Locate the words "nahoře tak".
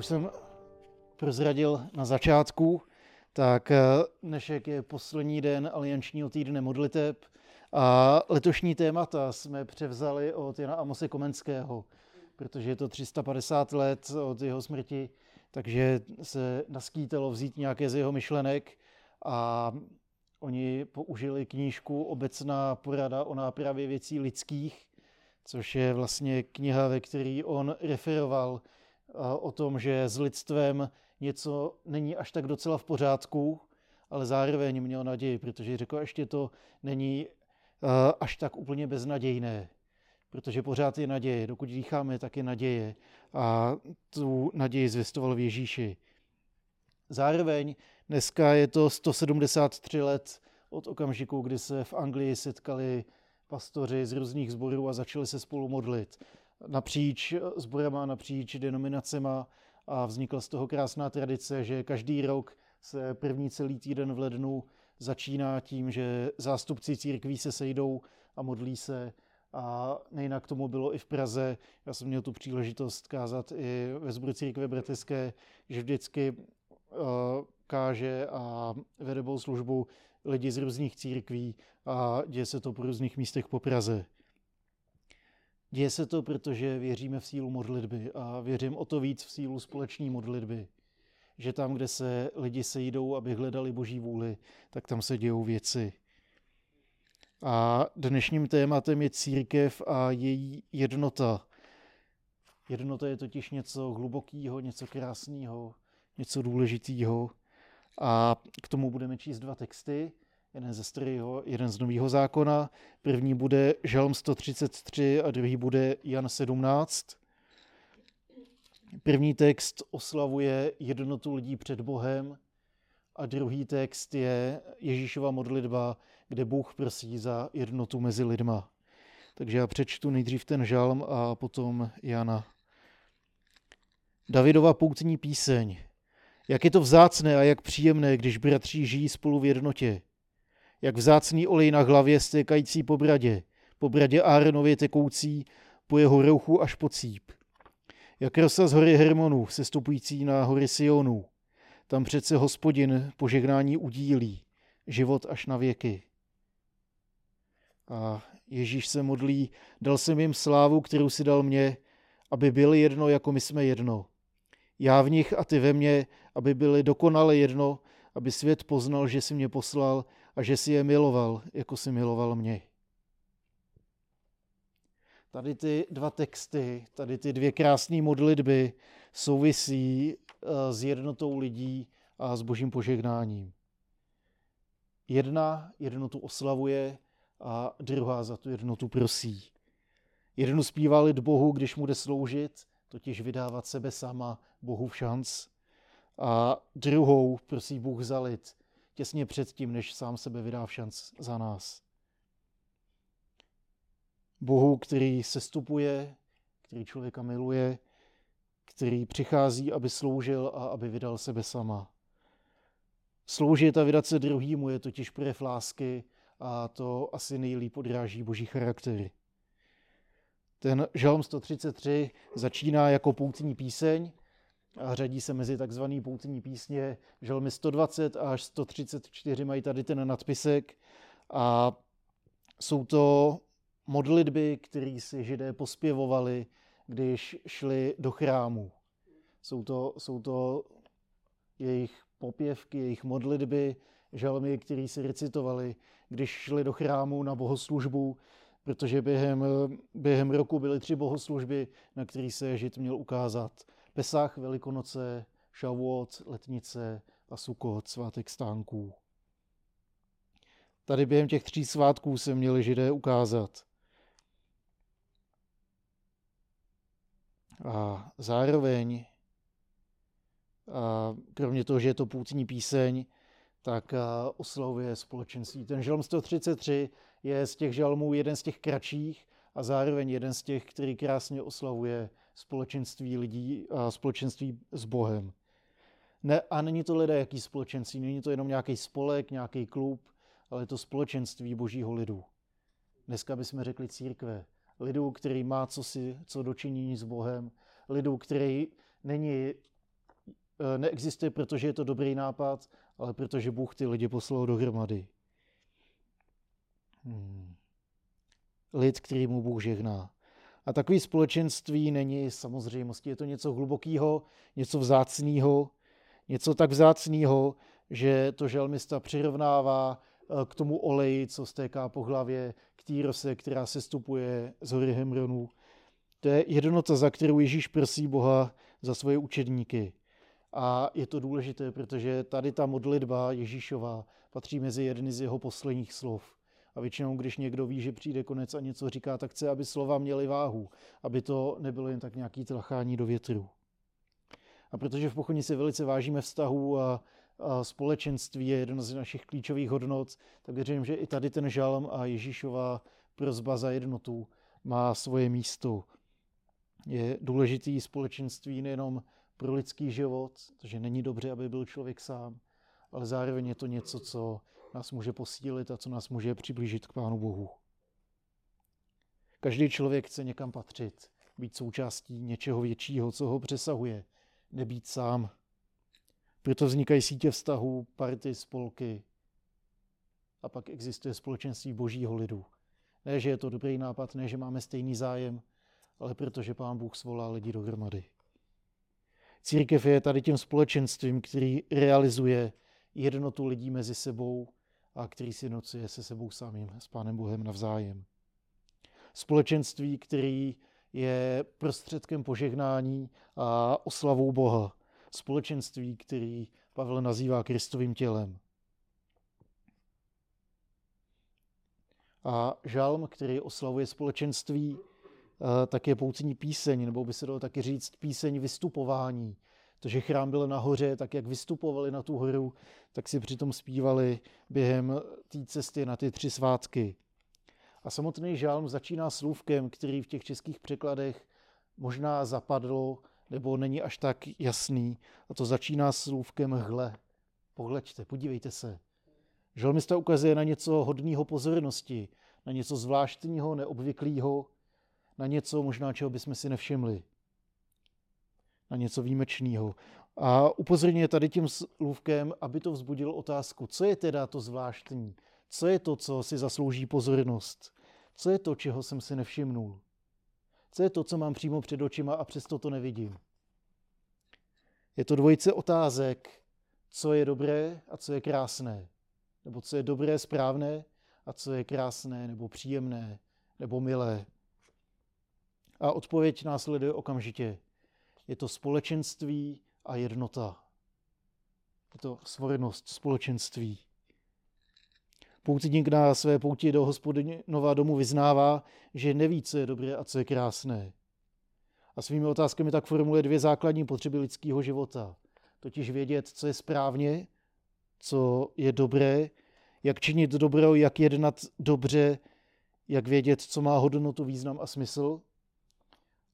420.46-421.14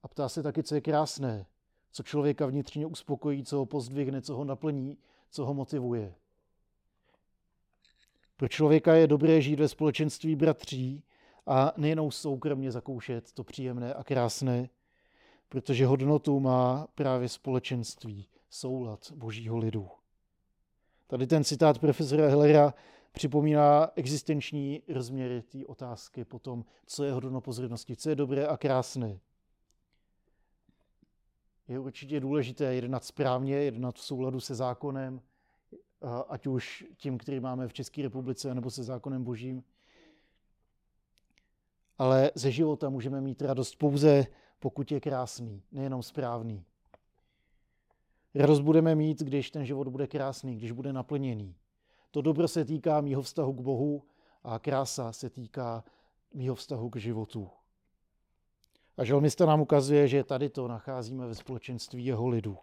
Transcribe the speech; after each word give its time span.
A 0.02 0.08
ptá 0.08 0.28
se 0.28 0.42
taky, 0.42 0.62
co 0.62 0.74
je 0.74 0.80
krásné, 0.80 1.46
co 1.96 2.02
člověka 2.02 2.46
vnitřně 2.46 2.86
uspokojí, 2.86 3.44
co 3.44 3.56
ho 3.56 3.66
pozdvihne, 3.66 4.22
co 4.22 4.36
ho 4.36 4.44
naplní, 4.44 4.98
co 5.30 5.46
ho 5.46 5.54
motivuje. 5.54 6.14
Pro 8.36 8.48
člověka 8.48 8.94
je 8.94 9.06
dobré 9.06 9.42
žít 9.42 9.60
ve 9.60 9.68
společenství 9.68 10.36
bratří 10.36 11.02
a 11.46 11.72
nejenom 11.76 12.10
soukromně 12.10 12.72
zakoušet 12.72 13.32
to 13.32 13.44
příjemné 13.44 13.94
a 13.94 14.04
krásné, 14.04 14.68
protože 15.48 15.86
hodnotu 15.86 16.40
má 16.40 16.86
právě 16.94 17.28
společenství, 17.28 18.28
soulad 18.50 19.12
božího 19.14 19.56
lidu. 19.56 19.88
Tady 21.06 21.26
ten 21.26 21.44
citát 21.44 21.78
profesora 21.78 22.28
Hellera 22.28 22.74
připomíná 23.12 23.90
existenční 23.94 24.82
rozměry 24.88 25.42
té 25.42 25.66
otázky 25.66 26.24
po 26.24 26.38
tom, 26.38 26.64
co 26.86 27.04
je 27.04 27.12
hodno 27.12 27.40
pozornosti, 27.40 27.96
co 27.96 28.08
je 28.08 28.16
dobré 28.16 28.46
a 28.46 28.56
krásné. 28.56 29.20
Je 31.68 31.78
určitě 31.78 32.20
důležité 32.20 32.74
jednat 32.74 33.04
správně, 33.04 33.54
jednat 33.54 33.94
v 33.94 34.02
souladu 34.02 34.40
se 34.40 34.54
zákonem, 34.54 35.20
ať 36.28 36.46
už 36.46 36.84
tím, 36.96 37.18
který 37.18 37.40
máme 37.40 37.68
v 37.68 37.72
České 37.72 38.02
republice, 38.02 38.54
nebo 38.54 38.70
se 38.70 38.82
zákonem 38.82 39.24
božím. 39.24 39.64
Ale 41.98 42.30
ze 42.34 42.50
života 42.50 42.88
můžeme 42.88 43.20
mít 43.20 43.42
radost 43.42 43.76
pouze, 43.76 44.26
pokud 44.58 44.92
je 44.92 45.00
krásný, 45.00 45.62
nejenom 45.72 46.02
správný. 46.02 46.64
Radost 48.34 48.60
budeme 48.60 48.94
mít, 48.94 49.22
když 49.22 49.50
ten 49.50 49.64
život 49.64 49.88
bude 49.88 50.06
krásný, 50.06 50.56
když 50.56 50.72
bude 50.72 50.92
naplněný. 50.92 51.56
To 52.10 52.22
dobro 52.22 52.48
se 52.48 52.64
týká 52.64 53.00
mýho 53.00 53.22
vztahu 53.22 53.52
k 53.52 53.60
Bohu 53.60 54.02
a 54.44 54.58
krása 54.58 55.12
se 55.12 55.30
týká 55.30 55.84
mýho 56.34 56.54
vztahu 56.54 56.90
k 56.90 56.96
životu. 56.96 57.50
A 58.96 59.04
žalmista 59.04 59.46
nám 59.46 59.60
ukazuje, 59.60 60.08
že 60.08 60.24
tady 60.24 60.48
to 60.48 60.68
nacházíme 60.68 61.26
ve 61.26 61.34
společenství 61.34 62.04
jeho 62.04 62.28
lidu. 62.28 62.58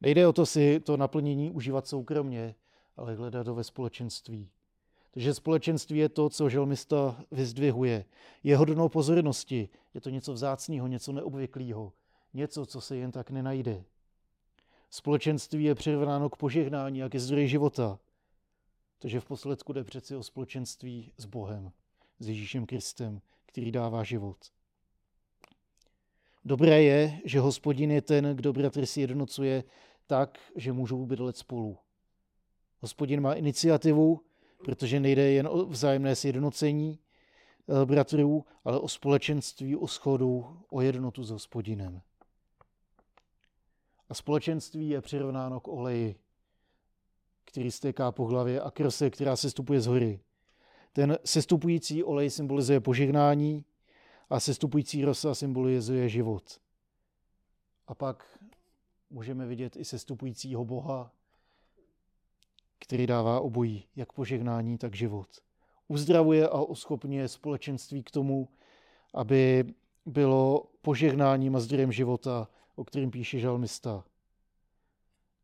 Nejde 0.00 0.26
o 0.26 0.32
to 0.32 0.46
si 0.46 0.80
to 0.80 0.96
naplnění 0.96 1.50
užívat 1.50 1.86
soukromně, 1.86 2.54
ale 2.96 3.14
hledat 3.14 3.44
to 3.44 3.54
ve 3.54 3.64
společenství. 3.64 4.50
Takže 5.10 5.34
společenství 5.34 5.98
je 5.98 6.08
to, 6.08 6.28
co 6.30 6.48
želmista 6.48 7.24
vyzdvihuje. 7.30 8.04
Je 8.42 8.56
hodnou 8.56 8.88
pozornosti, 8.88 9.68
je 9.94 10.00
to 10.00 10.10
něco 10.10 10.32
vzácného, 10.32 10.86
něco 10.86 11.12
neobvyklého, 11.12 11.92
něco, 12.34 12.66
co 12.66 12.80
se 12.80 12.96
jen 12.96 13.10
tak 13.10 13.30
nenajde. 13.30 13.84
Společenství 14.90 15.64
je 15.64 15.74
přirovnáno 15.74 16.30
k 16.30 16.36
požehnání 16.36 17.02
a 17.02 17.08
ke 17.08 17.20
zdroji 17.20 17.48
života. 17.48 17.98
Takže 18.98 19.20
v 19.20 19.24
posledku 19.24 19.72
jde 19.72 19.84
přeci 19.84 20.16
o 20.16 20.22
společenství 20.22 21.12
s 21.16 21.24
Bohem, 21.24 21.72
s 22.18 22.28
Ježíšem 22.28 22.66
Kristem, 22.66 23.20
který 23.46 23.72
dává 23.72 24.04
život. 24.04 24.36
Dobré 26.48 26.82
je, 26.82 27.20
že 27.24 27.40
hospodin 27.40 27.90
je 27.90 28.02
ten, 28.02 28.24
kdo 28.36 28.52
bratry 28.52 28.86
si 28.86 29.00
jednocuje 29.00 29.64
tak, 30.06 30.38
že 30.56 30.72
můžou 30.72 31.06
bydlet 31.06 31.36
spolu. 31.36 31.78
Hospodin 32.80 33.20
má 33.20 33.34
iniciativu, 33.34 34.20
protože 34.64 35.00
nejde 35.00 35.22
jen 35.22 35.48
o 35.50 35.66
vzájemné 35.66 36.16
sjednocení 36.16 36.98
eh, 36.98 37.86
bratrů, 37.86 38.44
ale 38.64 38.80
o 38.80 38.88
společenství, 38.88 39.76
o 39.76 39.86
schodu, 39.86 40.46
o 40.70 40.80
jednotu 40.80 41.24
s 41.24 41.30
hospodinem. 41.30 42.00
A 44.08 44.14
společenství 44.14 44.88
je 44.88 45.00
přirovnáno 45.00 45.60
k 45.60 45.68
oleji, 45.68 46.16
který 47.44 47.70
stéká 47.70 48.12
po 48.12 48.26
hlavě 48.26 48.60
a 48.60 48.70
krse, 48.70 49.10
která 49.10 49.36
se 49.36 49.50
stupuje 49.50 49.80
z 49.80 49.86
hory. 49.86 50.20
Ten 50.92 51.18
sestupující 51.24 52.04
olej 52.04 52.30
symbolizuje 52.30 52.80
požehnání 52.80 53.64
a 54.30 54.40
sestupující 54.40 55.04
rosa 55.04 55.34
symbolizuje 55.34 56.08
život. 56.08 56.60
A 57.86 57.94
pak 57.94 58.38
můžeme 59.10 59.46
vidět 59.46 59.76
i 59.76 59.84
sestupujícího 59.84 60.64
Boha, 60.64 61.12
který 62.78 63.06
dává 63.06 63.40
obojí, 63.40 63.86
jak 63.96 64.12
požehnání, 64.12 64.78
tak 64.78 64.94
život. 64.94 65.28
Uzdravuje 65.88 66.48
a 66.48 66.62
uschopňuje 66.62 67.28
společenství 67.28 68.02
k 68.02 68.10
tomu, 68.10 68.48
aby 69.14 69.74
bylo 70.06 70.70
požehnáním 70.82 71.56
a 71.56 71.60
zdrojem 71.60 71.92
života, 71.92 72.48
o 72.74 72.84
kterém 72.84 73.10
píše 73.10 73.38
žalmista. 73.38 74.04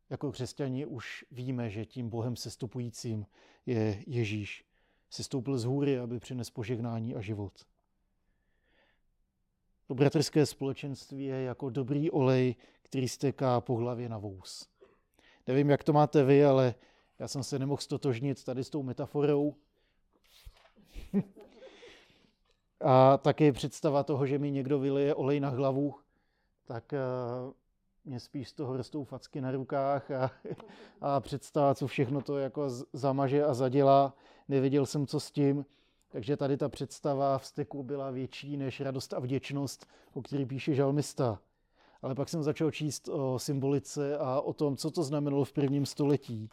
Jako 0.09 0.31
křesťani 0.31 0.85
už 0.85 1.25
víme, 1.31 1.69
že 1.69 1.85
tím 1.85 2.09
Bohem 2.09 2.35
sestupujícím 2.35 3.25
je 3.65 4.03
Ježíš. 4.07 4.65
Sestoupil 5.09 5.57
z 5.57 5.63
hůry, 5.63 5.99
aby 5.99 6.19
přines 6.19 6.49
požehnání 6.49 7.15
a 7.15 7.21
život. 7.21 7.65
To 9.87 9.95
bratrské 9.95 10.45
společenství 10.45 11.25
je 11.25 11.41
jako 11.41 11.69
dobrý 11.69 12.11
olej, 12.11 12.55
který 12.81 13.07
stéká 13.07 13.61
po 13.61 13.75
hlavě 13.75 14.09
na 14.09 14.17
vůz. 14.17 14.67
Nevím, 15.47 15.69
jak 15.69 15.83
to 15.83 15.93
máte 15.93 16.23
vy, 16.23 16.45
ale 16.45 16.75
já 17.19 17.27
jsem 17.27 17.43
se 17.43 17.59
nemohl 17.59 17.81
stotožnit 17.81 18.43
tady 18.43 18.63
s 18.63 18.69
tou 18.69 18.83
metaforou. 18.83 19.55
a 22.81 23.17
taky 23.17 23.51
představa 23.51 24.03
toho, 24.03 24.25
že 24.25 24.39
mi 24.39 24.51
někdo 24.51 24.79
vylije 24.79 25.15
olej 25.15 25.39
na 25.39 25.49
hlavu, 25.49 25.95
tak 26.65 26.93
uh, 26.93 27.53
mě 28.05 28.19
spíš 28.19 28.49
z 28.49 28.53
toho 28.53 28.77
rostou 28.77 29.03
facky 29.03 29.41
na 29.41 29.51
rukách 29.51 30.11
a, 30.11 30.31
a 31.01 31.19
představa, 31.19 31.75
co 31.75 31.87
všechno 31.87 32.21
to 32.21 32.37
jako 32.37 32.69
zamaže 32.93 33.43
a 33.43 33.53
zadělá. 33.53 34.13
Nevěděl 34.47 34.85
jsem, 34.85 35.07
co 35.07 35.19
s 35.19 35.31
tím. 35.31 35.65
Takže 36.09 36.37
tady 36.37 36.57
ta 36.57 36.69
představa 36.69 37.37
vzteku 37.37 37.83
byla 37.83 38.11
větší 38.11 38.57
než 38.57 38.81
radost 38.81 39.13
a 39.13 39.19
vděčnost, 39.19 39.85
o 40.13 40.21
který 40.21 40.45
píše 40.45 40.75
žalmista. 40.75 41.39
Ale 42.01 42.15
pak 42.15 42.29
jsem 42.29 42.43
začal 42.43 42.71
číst 42.71 43.07
o 43.07 43.39
symbolice 43.39 44.17
a 44.17 44.41
o 44.41 44.53
tom, 44.53 44.77
co 44.77 44.91
to 44.91 45.03
znamenalo 45.03 45.45
v 45.45 45.53
prvním 45.53 45.85
století. 45.85 46.49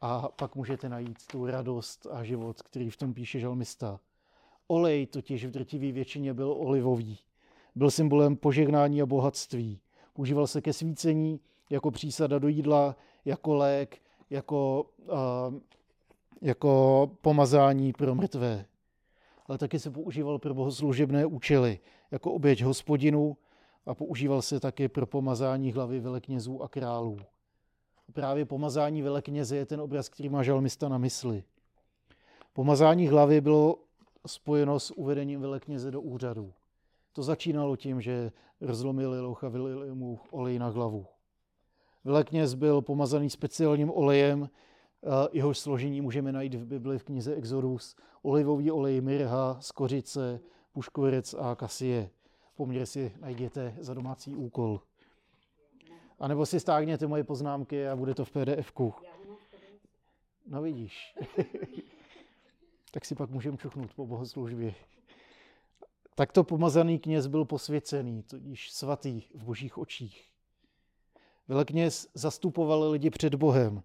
A 0.00 0.28
pak 0.28 0.54
můžete 0.54 0.88
najít 0.88 1.26
tu 1.26 1.46
radost 1.46 2.06
a 2.10 2.24
život, 2.24 2.62
který 2.62 2.90
v 2.90 2.96
tom 2.96 3.14
píše 3.14 3.40
žalmista. 3.40 4.00
Olej 4.66 5.06
totiž 5.06 5.44
v 5.44 5.50
drtivé 5.50 5.92
většině 5.92 6.34
byl 6.34 6.52
olivový. 6.52 7.18
Byl 7.74 7.90
symbolem 7.90 8.36
požehnání 8.36 9.02
a 9.02 9.06
bohatství. 9.06 9.80
Používal 10.12 10.46
se 10.46 10.60
ke 10.60 10.72
svícení, 10.72 11.40
jako 11.70 11.90
přísada 11.90 12.38
do 12.38 12.48
jídla, 12.48 12.96
jako 13.24 13.54
lék, 13.54 14.02
jako, 14.30 14.86
uh, 14.98 15.60
jako 16.42 17.10
pomazání 17.20 17.92
pro 17.92 18.14
mrtvé. 18.14 18.66
Ale 19.46 19.58
taky 19.58 19.78
se 19.78 19.90
používal 19.90 20.38
pro 20.38 20.54
bohoslužebné 20.54 21.26
účely, 21.26 21.78
jako 22.10 22.32
oběť 22.32 22.62
hospodinu 22.62 23.36
a 23.86 23.94
používal 23.94 24.42
se 24.42 24.60
taky 24.60 24.88
pro 24.88 25.06
pomazání 25.06 25.72
hlavy 25.72 26.00
veleknězů 26.00 26.62
a 26.62 26.68
králů. 26.68 27.18
Právě 28.12 28.44
pomazání 28.44 29.02
velekněze 29.02 29.56
je 29.56 29.66
ten 29.66 29.80
obraz, 29.80 30.08
který 30.08 30.28
má 30.28 30.42
žalmista 30.42 30.88
na 30.88 30.98
mysli. 30.98 31.44
Pomazání 32.52 33.08
hlavy 33.08 33.40
bylo 33.40 33.78
spojeno 34.26 34.80
s 34.80 34.90
uvedením 34.90 35.40
velekněze 35.40 35.90
do 35.90 36.00
úřadu. 36.00 36.52
To 37.12 37.22
začínalo 37.22 37.76
tím, 37.76 38.00
že 38.00 38.32
rozlomili 38.60 39.20
louch 39.20 39.44
a 39.44 39.48
vylili 39.48 39.94
mu 39.94 40.18
olej 40.30 40.58
na 40.58 40.68
hlavu. 40.68 41.06
Velekněz 42.04 42.54
byl 42.54 42.82
pomazaný 42.82 43.30
speciálním 43.30 43.90
olejem, 43.90 44.48
jehož 45.32 45.58
složení 45.58 46.00
můžeme 46.00 46.32
najít 46.32 46.54
v 46.54 46.66
Bibli 46.66 46.98
v 46.98 47.04
knize 47.04 47.34
Exodus. 47.34 47.96
Olivový 48.22 48.70
olej 48.70 49.00
mirha, 49.00 49.56
skořice, 49.60 50.40
puškovirec 50.72 51.34
a 51.34 51.54
kasie. 51.54 52.10
Poměr 52.56 52.86
si 52.86 53.12
najděte 53.20 53.76
za 53.80 53.94
domácí 53.94 54.34
úkol. 54.34 54.80
A 56.18 56.28
nebo 56.28 56.46
si 56.46 56.60
stáhněte 56.60 57.06
moje 57.06 57.24
poznámky 57.24 57.88
a 57.88 57.96
bude 57.96 58.14
to 58.14 58.24
v 58.24 58.32
PDF-ku. 58.32 58.94
No 60.46 60.62
vidíš. 60.62 61.14
tak 62.92 63.04
si 63.04 63.14
pak 63.14 63.30
můžeme 63.30 63.56
čuchnout 63.56 63.94
po 63.94 64.06
bohoslužbě. 64.06 64.74
Takto 66.14 66.44
pomazaný 66.44 66.98
kněz 66.98 67.26
byl 67.26 67.44
posvěcený, 67.44 68.22
tudíž 68.22 68.70
svatý 68.72 69.22
v 69.34 69.44
božích 69.44 69.78
očích. 69.78 70.30
Velekněz 71.48 72.08
zastupoval 72.14 72.90
lidi 72.90 73.10
před 73.10 73.34
Bohem. 73.34 73.82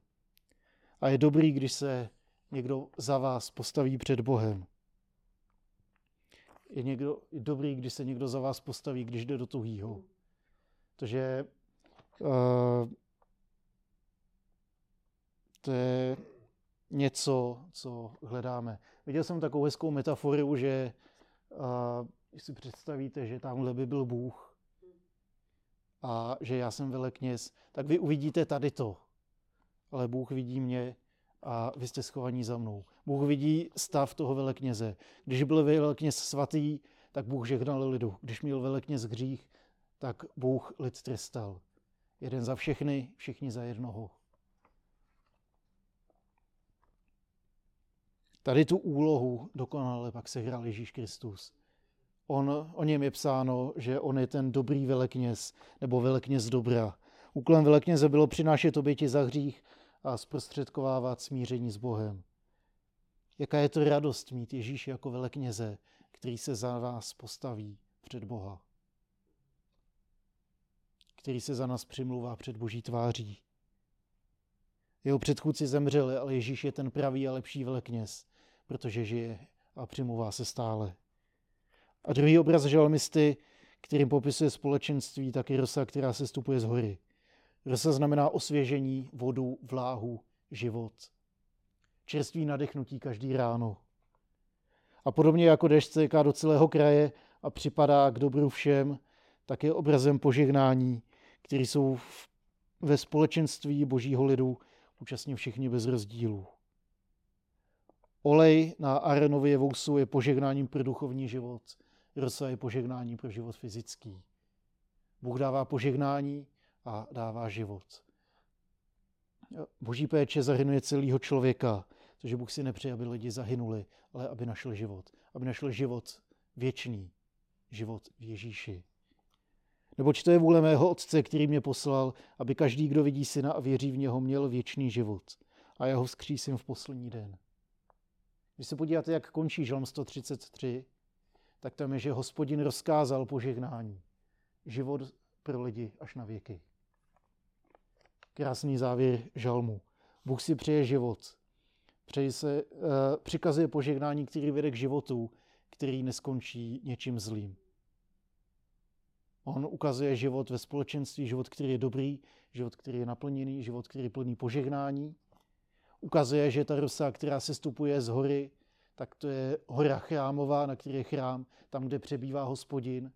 A 1.01 1.10
je 1.10 1.17
dobrý, 1.17 1.51
když 1.51 1.74
se 1.74 2.10
někdo 2.51 2.88
za 2.98 3.17
vás 3.17 3.51
postaví 3.51 3.98
před 3.98 4.20
Bohem. 4.20 4.65
Je, 6.70 6.84
někdo, 6.84 7.22
je 7.31 7.39
dobrý, 7.39 7.75
když 7.75 7.93
se 7.93 8.05
někdo 8.05 8.27
za 8.27 8.39
vás 8.39 8.60
postaví, 8.60 9.03
když 9.03 9.25
jde 9.25 9.38
do 9.38 9.48
tuhýho. 9.48 10.01
Protože 10.96 11.46
uh, 12.20 12.89
to 15.62 15.72
je 15.72 16.17
něco, 16.89 17.65
co 17.72 18.15
hledáme. 18.24 18.79
Viděl 19.05 19.24
jsem 19.24 19.39
takovou 19.39 19.63
hezkou 19.63 19.91
metaforu, 19.91 20.55
že 20.55 20.93
uh, 21.50 22.08
když 22.31 22.43
si 22.43 22.53
představíte, 22.53 23.27
že 23.27 23.39
tamhle 23.39 23.74
by 23.74 23.86
byl 23.86 24.05
Bůh 24.05 24.55
a 26.01 26.38
že 26.41 26.58
já 26.58 26.72
jsem 26.72 26.91
velekněz, 26.91 27.53
tak 27.72 27.86
vy 27.86 28.00
uvidíte 28.00 28.46
tady 28.46 28.72
to. 28.72 28.98
Ale 29.92 30.08
Bůh 30.08 30.32
vidí 30.32 30.60
mě 30.60 30.96
a 31.44 31.72
vy 31.78 31.88
jste 31.88 32.04
schovaní 32.04 32.44
za 32.44 32.58
mnou. 32.58 32.86
Bůh 33.06 33.28
vidí 33.28 33.70
stav 33.78 34.14
toho 34.14 34.36
velekněze. 34.36 34.96
Když 35.26 35.44
byl 35.44 35.64
velekněz 35.64 36.18
svatý, 36.18 36.80
tak 37.12 37.26
Bůh 37.26 37.48
žehnal 37.48 37.90
lidu. 37.90 38.16
Když 38.22 38.42
měl 38.42 38.62
velekněz 38.62 39.04
hřích, 39.04 39.50
tak 40.00 40.24
Bůh 40.38 40.74
lid 40.80 41.02
trestal. 41.02 41.62
Jeden 42.22 42.44
za 42.44 42.56
všechny, 42.56 43.10
všichni 43.16 43.52
za 43.52 43.64
jednoho. 43.64 44.10
Tady 48.44 48.66
tu 48.66 48.78
úlohu 48.78 49.50
dokonale 49.56 50.12
pak 50.12 50.28
sehrál 50.28 50.66
Ježíš 50.66 50.92
Kristus. 50.92 51.54
On, 52.28 52.72
o 52.74 52.84
něm 52.84 53.04
je 53.04 53.12
psáno, 53.12 53.74
že 53.76 54.00
on 54.00 54.20
je 54.20 54.28
ten 54.28 54.52
dobrý 54.52 54.86
velekněz, 54.86 55.54
nebo 55.82 56.02
velekněz 56.02 56.50
dobra. 56.50 56.96
Úkolem 57.34 57.64
velekněze 57.64 58.10
bylo 58.10 58.28
přinášet 58.28 58.78
oběti 58.78 59.10
za 59.10 59.24
hřích 59.24 59.64
a 60.03 60.17
zprostředkovávat 60.17 61.22
smíření 61.22 61.72
s 61.72 61.77
Bohem. 61.77 62.24
Jaká 63.39 63.58
je 63.58 63.70
to 63.70 63.84
radost 63.84 64.31
mít 64.31 64.53
Ježíše 64.53 64.91
jako 64.91 65.12
velekněze, 65.12 65.77
který 66.12 66.38
se 66.38 66.55
za 66.55 66.79
vás 66.79 67.13
postaví 67.13 67.77
před 68.01 68.24
Boha. 68.24 68.62
Který 71.15 71.41
se 71.41 71.55
za 71.55 71.67
nás 71.67 71.86
přimluvá 71.86 72.36
před 72.36 72.58
Boží 72.58 72.81
tváří. 72.81 73.41
Jeho 75.03 75.20
předchůdci 75.20 75.67
zemřeli, 75.67 76.17
ale 76.17 76.34
Ježíš 76.34 76.63
je 76.63 76.72
ten 76.72 76.91
pravý 76.91 77.27
a 77.27 77.31
lepší 77.31 77.63
velekněz, 77.63 78.25
protože 78.67 79.05
žije 79.05 79.48
a 79.75 79.86
přimluvá 79.86 80.31
se 80.31 80.46
stále. 80.46 80.96
A 82.05 82.13
druhý 82.13 82.39
obraz 82.39 82.63
žalmisty, 82.63 83.38
kterým 83.81 84.10
popisuje 84.10 84.50
společenství, 84.50 85.31
tak 85.31 85.50
je 85.50 85.58
rosa, 85.58 85.86
která 85.86 86.13
se 86.13 86.27
stupuje 86.27 86.60
z 86.60 86.63
hory. 86.63 86.98
Rosa 87.65 87.91
znamená 87.91 88.30
osvěžení, 88.30 89.10
vodu, 89.13 89.58
vláhu, 89.62 90.20
život. 90.51 90.94
Čerství 92.06 92.46
nadechnutí 92.46 93.00
každý 93.00 93.34
ráno. 93.34 93.77
A 95.06 95.12
podobně 95.12 95.46
jako 95.46 95.68
dešť 95.68 95.91
ceká 95.91 96.24
do 96.24 96.34
celého 96.34 96.68
kraje 96.68 97.12
a 97.44 97.50
připadá 97.50 98.10
k 98.10 98.20
dobru 98.20 98.50
všem, 98.50 99.00
tak 99.46 99.63
je 99.63 99.74
obrazem 99.74 100.20
požehnání, 100.20 101.01
který 101.41 101.65
jsou 101.65 101.98
ve 102.82 102.98
společenství 102.98 103.86
božího 103.86 104.25
lidu 104.25 104.58
účastní 105.00 105.36
všichni 105.36 105.70
bez 105.70 105.86
rozdílu. 105.86 106.46
Olej 108.24 108.75
na 108.80 108.98
Arenově 108.98 109.58
vousu 109.58 109.98
je 109.98 110.06
požehnáním 110.06 110.68
pro 110.68 110.84
duchovní 110.84 111.27
život– 111.27 111.62
Rosa 112.15 112.50
je 112.50 112.58
požehnání 112.58 113.18
pro 113.18 113.30
život 113.30 113.56
fyzický. 113.56 114.24
Bůh 115.22 115.39
dává 115.39 115.65
požehnání 115.65 116.48
a 116.86 117.08
dává 117.12 117.50
život. 117.50 118.04
Boží 119.82 120.08
péče 120.08 120.44
zahrnuje 120.44 120.82
celého 120.82 121.20
člověka, 121.20 121.86
protože 122.18 122.38
Bůh 122.38 122.52
si 122.52 122.64
nepřeje, 122.64 122.94
aby 122.94 123.08
lidi 123.08 123.32
zahynuli, 123.32 123.86
ale 124.14 124.30
aby 124.30 124.46
našel 124.46 124.74
život. 124.74 125.10
Aby 125.34 125.46
našel 125.46 125.72
život 125.72 126.22
věčný, 126.58 127.12
život 127.72 128.10
v 128.20 128.24
Ježíši. 128.24 128.84
Neboť 129.98 130.24
to 130.24 130.32
je 130.32 130.38
vůle 130.38 130.62
mého 130.62 130.90
Otce, 130.90 131.24
který 131.24 131.48
mě 131.48 131.62
poslal, 131.62 132.14
aby 132.40 132.56
každý, 132.56 132.88
kdo 132.88 133.04
vidí 133.04 133.26
syna 133.26 133.52
a 133.52 133.60
věří 133.60 133.92
v 133.92 133.98
něho, 133.98 134.20
měl 134.20 134.50
věčný 134.50 134.92
život. 134.92 135.24
A 135.80 135.88
já 135.88 135.98
ho 135.98 136.04
vzkřísím 136.04 136.58
v 136.58 136.64
poslední 136.64 137.10
den. 137.10 137.38
Když 138.56 138.68
se 138.68 138.76
podíváte, 138.76 139.12
jak 139.12 139.32
končí 139.32 139.66
Žalm 139.66 139.86
133, 139.86 140.86
tak 141.60 141.76
tam 141.76 141.94
je, 141.94 142.00
že 142.00 142.12
hospodin 142.12 142.60
rozkázal 142.60 143.26
požehnání. 143.26 144.02
Život 144.66 145.02
pro 145.44 145.62
lidi 145.62 145.92
až 146.00 146.16
na 146.16 146.26
věky. 146.26 146.62
Krásný 148.34 148.78
závěr 148.78 149.20
žalmu. 149.36 149.82
Bůh 150.26 150.42
si 150.42 150.56
přeje 150.56 150.84
život. 150.84 151.20
Přeje 152.06 152.32
se, 152.32 152.64
uh, 152.64 152.90
přikazuje 153.24 153.68
požehnání, 153.68 154.26
který 154.26 154.52
vede 154.52 154.72
k 154.72 154.76
životu, 154.76 155.32
který 155.70 156.04
neskončí 156.04 156.82
něčím 156.84 157.20
zlým. 157.20 157.56
On 159.44 159.66
ukazuje 159.66 160.16
život 160.16 160.50
ve 160.50 160.58
společenství, 160.58 161.28
život, 161.28 161.50
který 161.50 161.72
je 161.72 161.78
dobrý, 161.78 162.20
život, 162.54 162.76
který 162.76 163.00
je 163.00 163.06
naplněný, 163.06 163.64
život, 163.64 163.88
který 163.88 164.04
je 164.04 164.10
plný 164.10 164.36
požehnání. 164.36 165.16
Ukazuje, 166.02 166.52
že 166.52 166.66
ta 166.66 166.76
rosa, 166.76 167.12
která 167.12 167.40
se 167.40 167.54
stupuje 167.54 168.02
z 168.02 168.08
hory, 168.08 168.52
tak 168.96 169.16
to 169.16 169.28
je 169.28 169.58
hora 169.68 170.00
chrámová, 170.00 170.66
na 170.66 170.76
které 170.76 170.98
je 170.98 171.04
chrám, 171.04 171.46
tam, 171.70 171.84
kde 171.84 172.00
přebývá 172.00 172.44
hospodin. 172.44 173.12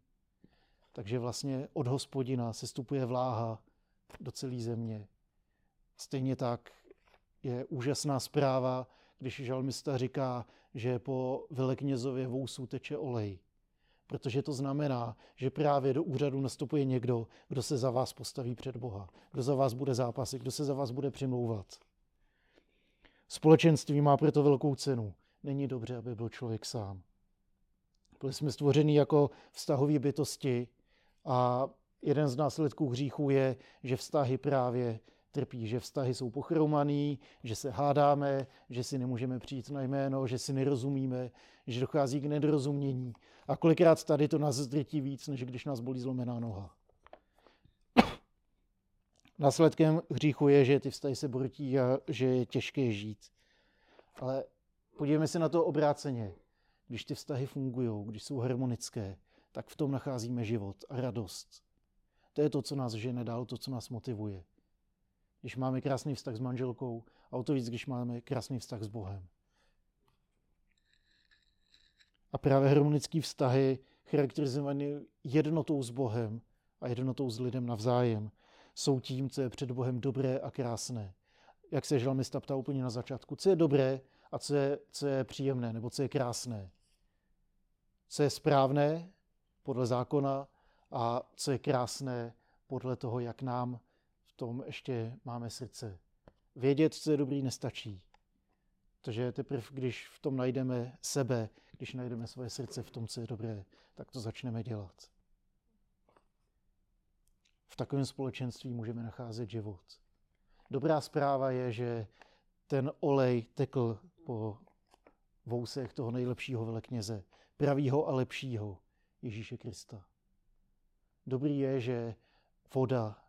Takže 0.92 1.20
vlastně 1.20 1.68
od 1.74 1.88
hospodina 1.88 2.54
se 2.54 2.68
stupuje 2.68 3.06
vláha 3.06 3.62
do 4.20 4.32
celé 4.32 4.60
země. 4.60 5.08
Stejně 5.98 6.36
tak 6.36 6.72
je 7.44 7.66
úžasná 7.66 8.20
zpráva, 8.20 8.88
když 9.20 9.36
žalmista 9.36 9.98
říká, 9.98 10.46
že 10.74 11.00
po 11.00 11.46
veleknězově 11.50 12.28
vousu 12.28 12.68
teče 12.68 12.98
olej. 12.98 13.40
Protože 14.08 14.42
to 14.42 14.54
znamená, 14.54 15.18
že 15.36 15.50
právě 15.50 15.94
do 15.94 16.04
úřadu 16.04 16.42
nastupuje 16.42 16.86
někdo, 16.86 17.28
kdo 17.48 17.64
se 17.64 17.78
za 17.78 17.92
vás 17.92 18.14
postaví 18.14 18.56
před 18.56 18.78
Boha, 18.78 19.10
kdo 19.32 19.44
za 19.44 19.56
vás 19.56 19.74
bude 19.74 19.94
zápasit, 19.96 20.42
kdo 20.42 20.52
se 20.52 20.64
za 20.64 20.74
vás 20.74 20.92
bude 20.92 21.12
přimlouvat. 21.12 21.80
Společenství 23.28 24.02
má 24.02 24.18
proto 24.18 24.44
velkou 24.44 24.76
cenu. 24.76 25.14
Není 25.44 25.68
dobře, 25.68 25.96
aby 25.98 26.16
byl 26.16 26.30
člověk 26.30 26.66
sám. 26.66 27.02
Byli 28.20 28.34
jsme 28.34 28.52
stvořeni 28.52 28.98
jako 28.98 29.30
vztahové 29.52 30.00
bytosti 30.00 30.68
a 31.26 31.68
jeden 32.06 32.28
z 32.28 32.36
následků 32.36 32.90
hříchů 32.90 33.30
je, 33.30 33.56
že 33.84 33.96
vztahy 33.96 34.38
právě 34.38 35.00
trpí, 35.32 35.68
že 35.68 35.80
vztahy 35.80 36.14
jsou 36.14 36.30
pochromaný, 36.30 37.20
že 37.44 37.56
se 37.56 37.70
hádáme, 37.70 38.48
že 38.70 38.84
si 38.84 38.98
nemůžeme 38.98 39.40
přijít 39.40 39.70
na 39.70 39.82
jméno, 39.82 40.28
že 40.28 40.38
si 40.38 40.54
nerozumíme, 40.54 41.32
že 41.68 41.82
dochází 41.82 42.22
k 42.22 42.26
nedorozumění. 42.26 43.14
A 43.48 43.58
kolikrát 43.58 44.04
tady 44.04 44.28
to 44.28 44.38
nás 44.38 44.56
zdrtí 44.56 45.02
víc, 45.02 45.28
než 45.28 45.44
když 45.44 45.66
nás 45.66 45.80
bolí 45.80 46.00
zlomená 46.00 46.40
noha. 46.40 46.76
Následkem 49.40 50.02
hříchu 50.12 50.48
je, 50.48 50.66
že 50.66 50.80
ty 50.80 50.90
vztahy 50.90 51.16
se 51.16 51.28
bortí 51.28 51.80
a 51.80 52.00
že 52.08 52.26
je 52.26 52.46
těžké 52.46 52.92
žít. 52.92 53.20
Ale 54.16 54.44
podívejme 54.98 55.28
se 55.28 55.40
na 55.40 55.50
to 55.50 55.66
obráceně. 55.66 56.34
Když 56.88 57.06
ty 57.06 57.16
vztahy 57.16 57.46
fungují, 57.46 58.06
když 58.06 58.24
jsou 58.24 58.38
harmonické, 58.38 59.18
tak 59.52 59.68
v 59.68 59.76
tom 59.76 59.92
nacházíme 59.92 60.46
život 60.46 60.76
a 60.90 61.02
radost. 61.02 61.65
To 62.36 62.42
je 62.42 62.50
to, 62.50 62.62
co 62.62 62.76
nás 62.76 62.94
žene 62.94 63.24
dál, 63.24 63.46
to, 63.46 63.58
co 63.58 63.72
nás 63.72 63.90
motivuje. 63.90 64.44
Když 65.42 65.56
máme 65.56 65.82
krásný 65.82 66.16
vztah 66.16 66.36
s 66.36 66.40
manželkou, 66.40 67.04
a 67.32 67.38
o 67.38 67.44
to 67.44 67.54
víc, 67.54 67.70
když 67.70 67.86
máme 67.86 68.22
krásný 68.22 68.60
vztah 68.60 68.82
s 68.82 68.88
Bohem. 68.88 69.28
A 72.32 72.38
právě 72.38 72.70
harmonické 72.70 73.22
vztahy, 73.22 73.80
charakterizované 74.06 74.86
jednotou 75.24 75.84
s 75.84 75.90
Bohem 75.90 76.42
a 76.82 76.88
jednotou 76.88 77.30
s 77.30 77.40
lidem 77.40 77.66
navzájem, 77.66 78.32
jsou 78.76 79.00
tím, 79.00 79.30
co 79.30 79.42
je 79.42 79.50
před 79.50 79.72
Bohem 79.72 80.02
dobré 80.02 80.40
a 80.40 80.52
krásné. 80.52 81.14
Jak 81.72 81.86
se 81.86 82.00
žalmista 82.00 82.40
ptá 82.40 82.56
úplně 82.56 82.84
na 82.84 82.90
začátku, 82.90 83.36
co 83.36 83.50
je 83.50 83.56
dobré 83.56 84.02
a 84.32 84.40
co 84.40 84.56
je, 84.56 84.80
co 84.92 85.08
je 85.08 85.24
příjemné, 85.24 85.74
nebo 85.74 85.90
co 85.90 86.02
je 86.02 86.10
krásné. 86.10 86.70
Co 88.08 88.24
je 88.24 88.30
správné 88.30 89.10
podle 89.64 89.86
zákona 89.86 90.48
a 90.92 91.22
co 91.36 91.52
je 91.52 91.60
krásné 91.60 92.34
podle 92.68 92.96
toho, 92.96 93.20
jak 93.20 93.42
nám 93.42 93.80
v 94.26 94.34
tom 94.34 94.64
ještě 94.66 95.20
máme 95.26 95.50
srdce. 95.50 96.00
Vědět, 96.56 96.94
co 96.94 97.12
je 97.12 97.18
dobrý, 97.18 97.42
nestačí. 97.42 98.02
Protože 99.02 99.32
teprve, 99.32 99.64
když 99.72 100.08
v 100.08 100.20
tom 100.20 100.36
najdeme 100.36 100.98
sebe, 101.02 101.50
když 101.72 101.94
najdeme 101.94 102.28
svoje 102.28 102.50
srdce 102.50 102.84
v 102.84 102.92
tom, 102.92 103.08
co 103.08 103.22
je 103.22 103.28
dobré, 103.28 103.66
tak 103.96 104.12
to 104.12 104.20
začneme 104.20 104.64
dělat. 104.64 105.10
V 107.68 107.76
takovém 107.76 108.06
společenství 108.06 108.74
můžeme 108.74 109.04
nacházet 109.04 109.50
život. 109.50 109.82
Dobrá 110.72 111.02
zpráva 111.02 111.52
je, 111.52 111.72
že 111.72 112.08
ten 112.68 112.92
olej 113.00 113.44
tekl 113.44 114.00
po 114.26 114.58
vousech 115.46 115.94
toho 115.94 116.12
nejlepšího 116.12 116.66
velekněze, 116.66 117.24
pravýho 117.58 118.08
a 118.08 118.12
lepšího 118.12 118.78
Ježíše 119.22 119.58
Krista. 119.58 120.06
Dobrý 121.28 121.60
je, 121.60 121.82
že 121.82 122.16
voda, 122.74 123.24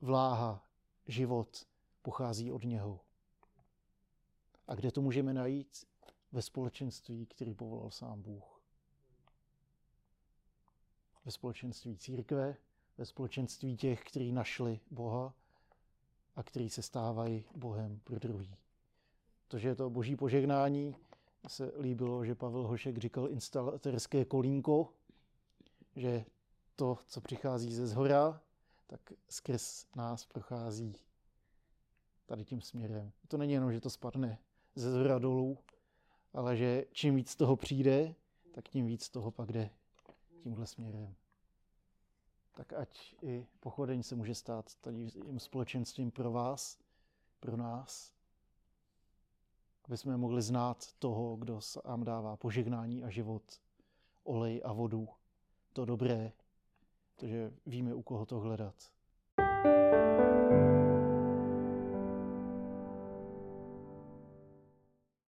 vláha, 0.00 0.64
život 1.06 1.66
pochází 2.02 2.52
od 2.52 2.64
něho. 2.64 3.00
A 4.68 4.74
kde 4.74 4.92
to 4.92 5.02
můžeme 5.02 5.34
najít? 5.34 5.86
Ve 6.32 6.42
společenství, 6.42 7.26
který 7.26 7.54
povolal 7.54 7.90
sám 7.90 8.22
Bůh. 8.22 8.60
Ve 11.24 11.30
společenství 11.30 11.96
církve, 11.96 12.56
ve 12.98 13.06
společenství 13.06 13.76
těch, 13.76 14.04
kteří 14.04 14.32
našli 14.32 14.80
Boha 14.90 15.34
a 16.36 16.42
kteří 16.42 16.70
se 16.70 16.82
stávají 16.82 17.44
Bohem 17.54 18.00
pro 18.04 18.18
druhý. 18.18 18.56
To, 19.48 19.58
že 19.58 19.68
je 19.68 19.74
to 19.74 19.90
boží 19.90 20.16
požehnání, 20.16 20.96
se 21.48 21.72
líbilo, 21.80 22.24
že 22.24 22.34
Pavel 22.34 22.66
Hošek 22.66 22.98
říkal 22.98 23.28
instalaterské 23.28 24.24
kolínko, 24.24 24.92
že 25.96 26.24
to, 26.76 26.98
co 27.06 27.20
přichází 27.20 27.74
ze 27.74 27.86
zhora, 27.86 28.40
tak 28.86 29.00
skrz 29.28 29.86
nás 29.96 30.26
prochází 30.26 30.96
tady 32.26 32.44
tím 32.44 32.60
směrem. 32.60 33.12
To 33.28 33.36
není 33.36 33.52
jenom, 33.52 33.72
že 33.72 33.80
to 33.80 33.90
spadne 33.90 34.38
ze 34.74 34.92
zhora 34.92 35.18
dolů, 35.18 35.58
ale 36.32 36.56
že 36.56 36.84
čím 36.92 37.16
víc 37.16 37.36
toho 37.36 37.56
přijde, 37.56 38.14
tak 38.52 38.68
tím 38.68 38.86
víc 38.86 39.08
toho 39.08 39.30
pak 39.30 39.52
jde 39.52 39.70
tímhle 40.42 40.66
směrem. 40.66 41.14
Tak 42.54 42.72
ať 42.72 43.14
i 43.22 43.46
pochodeň 43.60 44.02
se 44.02 44.14
může 44.14 44.34
stát 44.34 44.74
tady 44.74 45.10
tím 45.10 45.40
společenstvím 45.40 46.10
pro 46.10 46.32
vás, 46.32 46.78
pro 47.40 47.56
nás, 47.56 48.12
aby 49.84 49.96
jsme 49.96 50.16
mohli 50.16 50.42
znát 50.42 50.92
toho, 50.98 51.36
kdo 51.36 51.60
sám 51.60 52.04
dává 52.04 52.36
požehnání 52.36 53.04
a 53.04 53.10
život, 53.10 53.60
olej 54.24 54.62
a 54.64 54.72
vodu, 54.72 55.08
to 55.72 55.84
dobré, 55.84 56.32
protože 57.16 57.50
víme, 57.66 57.94
u 57.94 58.02
koho 58.02 58.26
to 58.26 58.40
hledat. 58.40 58.74